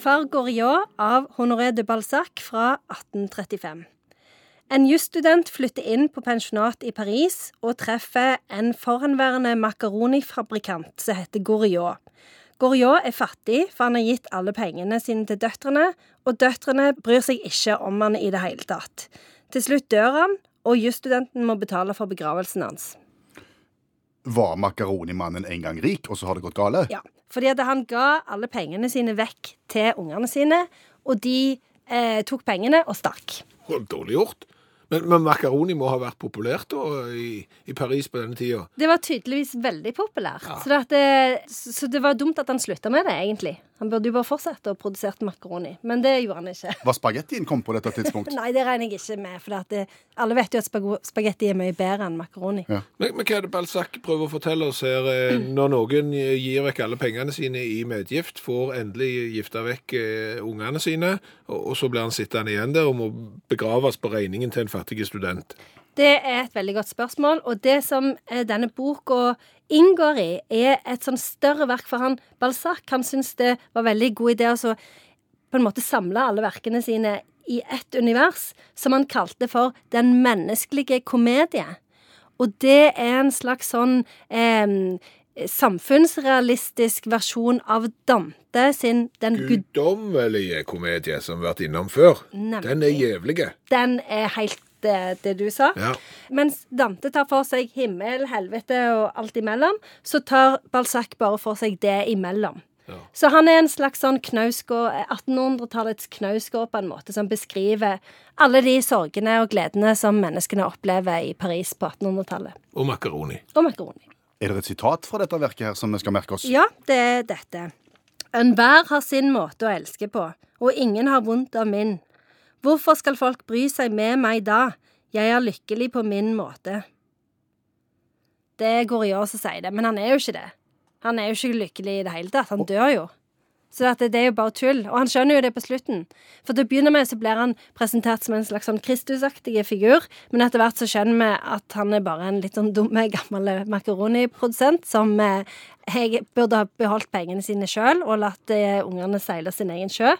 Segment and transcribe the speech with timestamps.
[0.00, 3.82] Far Goriot av Honoré de Balzac fra 1835.
[4.72, 11.44] En jusstudent flytter inn på pensjonat i Paris og treffer en forhenværende makaronifabrikant som heter
[11.44, 12.00] Goriot.
[12.62, 15.90] Goriot er fattig, for han har gitt alle pengene sine til døtrene,
[16.24, 19.10] og døtrene bryr seg ikke om han i det hele tatt.
[19.52, 22.94] Til slutt dør han, og jusstudenten må betale for begravelsen hans.
[24.22, 26.84] Var makaronimannen en gang rik, og så har det gått gale?
[26.92, 27.00] Ja,
[27.32, 30.64] fordi at han ga alle pengene sine vekk til ungene sine,
[31.08, 31.56] og de
[31.88, 33.40] eh, tok pengene og stakk.
[33.70, 34.44] Dårlig gjort.
[34.90, 38.64] Men, men makaroni må ha vært populært da, i, i Paris på denne tida?
[38.78, 40.46] Det var tydeligvis veldig populært.
[40.64, 43.56] Så, det det, så det var dumt at han slutta med det, egentlig.
[43.80, 46.72] Han burde jo bare fortsette å produsere makaroni, men det gjorde han ikke.
[46.84, 48.34] Var spagettien kom på dette tidspunktet?
[48.36, 49.84] Nei, det regner jeg ikke med, for at det,
[50.20, 50.68] alle vet jo at
[51.08, 52.66] spagetti er mye bedre enn makaroni.
[52.68, 52.82] Ja.
[53.00, 55.08] Men, men hva er det Balzac prøver å fortelle oss her?
[55.08, 60.42] eh, Når noen gir vekk alle pengene sine i medgift, får endelig gifta vekk eh,
[60.44, 61.14] ungene sine,
[61.48, 63.08] og, og så blir han sittende igjen der og må
[63.48, 65.54] begraves på regningen til en fattig student.
[65.98, 69.34] Det er et veldig godt spørsmål, og det som eh, denne boka
[69.70, 72.18] inngår i, er et sånn større verk for han.
[72.42, 74.74] Balzac han syntes det var veldig god idé å
[75.50, 77.20] på en måte samle alle verkene sine
[77.50, 81.66] i ett univers, som han kalte for Den menneskelige komedie.
[82.38, 84.70] Og det er en slags sånn eh,
[85.50, 89.66] samfunnsrealistisk versjon av Dante sin Den gud...
[89.74, 92.24] Guddommelige komedie som vi har vært innom før.
[92.32, 92.64] Nemlig.
[92.68, 93.52] Den er jævlige.
[93.74, 95.72] Den er helt det, det du sa.
[95.76, 95.92] Ja.
[96.34, 101.58] Mens Dante tar for seg himmel, helvete og alt imellom, så tar Balzac bare for
[101.58, 102.60] seg det imellom.
[102.90, 102.98] Ja.
[103.14, 108.00] Så han er en slags sånn knausgård, 1800-tallets knausgård på en måte, som beskriver
[108.40, 112.56] alle de sorgene og gledene som menneskene opplever i Paris på 1800-tallet.
[112.74, 113.38] Og makaroni.
[113.54, 114.10] Og makaroni.
[114.40, 116.48] Er det et sitat fra dette verket her som vi skal merke oss?
[116.48, 117.68] Ja, det er dette.
[118.36, 121.98] Enhver har sin måte å elske på, og ingen har vondt av min.
[122.60, 124.74] Hvorfor skal folk bry seg med meg da?
[125.16, 126.82] Jeg er lykkelig på min måte.
[128.60, 130.48] Det er Goriot som sier det, men han er jo ikke det.
[131.06, 132.50] Han er jo ikke lykkelig i det hele tatt.
[132.52, 133.06] Han dør jo.
[133.70, 134.80] Så det er jo bare tull.
[134.88, 136.02] Og han skjønner jo det på slutten.
[136.42, 140.06] For til å begynne med så blir han presentert som en slags sånn Kristusaktig figur,
[140.34, 143.64] men etter hvert så skjønner vi at han er bare en litt sånn dumme, gammel
[143.70, 145.46] makaroniprodusent som eh,
[145.90, 150.16] jeg burde ha beholdt pengene sine sjøl og latt eh, ungene seile sin egen sjø.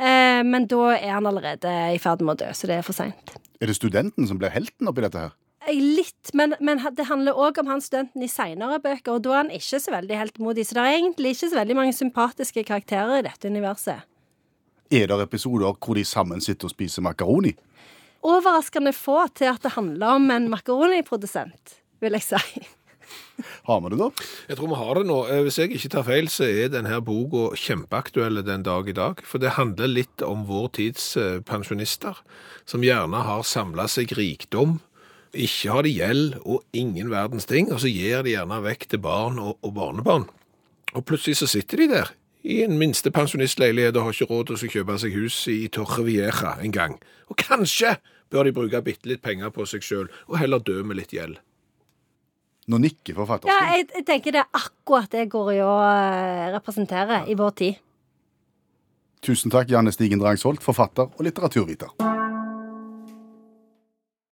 [0.00, 2.96] Eh, men da er han allerede i ferd med å dø, så det er for
[2.96, 3.36] seint.
[3.60, 5.36] Er det studenten som blir helten oppi dette her?
[5.68, 9.42] Litt, men, men det handler òg om han studenten i seinere bøker, og da er
[9.42, 10.64] han ikke så veldig heltmodig.
[10.66, 14.06] Så det er egentlig ikke så veldig mange sympatiske karakterer i dette universet.
[14.90, 17.52] Er det episoder hvor de sammen sitter og spiser makaroni?
[18.26, 22.66] Overraskende få til at det handler om en makaroniprodusent, vil jeg si.
[23.66, 24.08] Har vi det, da?
[24.50, 25.18] Jeg tror vi har det nå.
[25.28, 29.22] Eh, Hvis jeg ikke tar feil, så er denne boka kjempeaktuell den dag i dag.
[29.26, 32.20] For det handler litt om vår tids eh, pensjonister,
[32.68, 34.78] som gjerne har samla seg rikdom.
[35.30, 39.02] Ikke har de gjeld og ingen verdens ting, og så gir de gjerne vekk til
[39.04, 40.26] barn og, og barnebarn.
[40.94, 42.10] Og plutselig så sitter de der
[42.42, 46.56] i en minste pensjonistleilighet og har ikke råd til å kjøpe seg hus i Torrevieja
[46.64, 46.96] en gang.
[47.28, 47.98] Og kanskje
[48.32, 51.38] bør de bruke bitte litt penger på seg sjøl, og heller dø med litt gjeld.
[52.70, 57.26] Nå nikker Ja, jeg, jeg tenker det er akkurat det Goriot representerer ja.
[57.26, 57.80] i vår tid.
[59.26, 62.09] Tusen takk, Janne Stigen Drangsholt, forfatter og litteraturviter.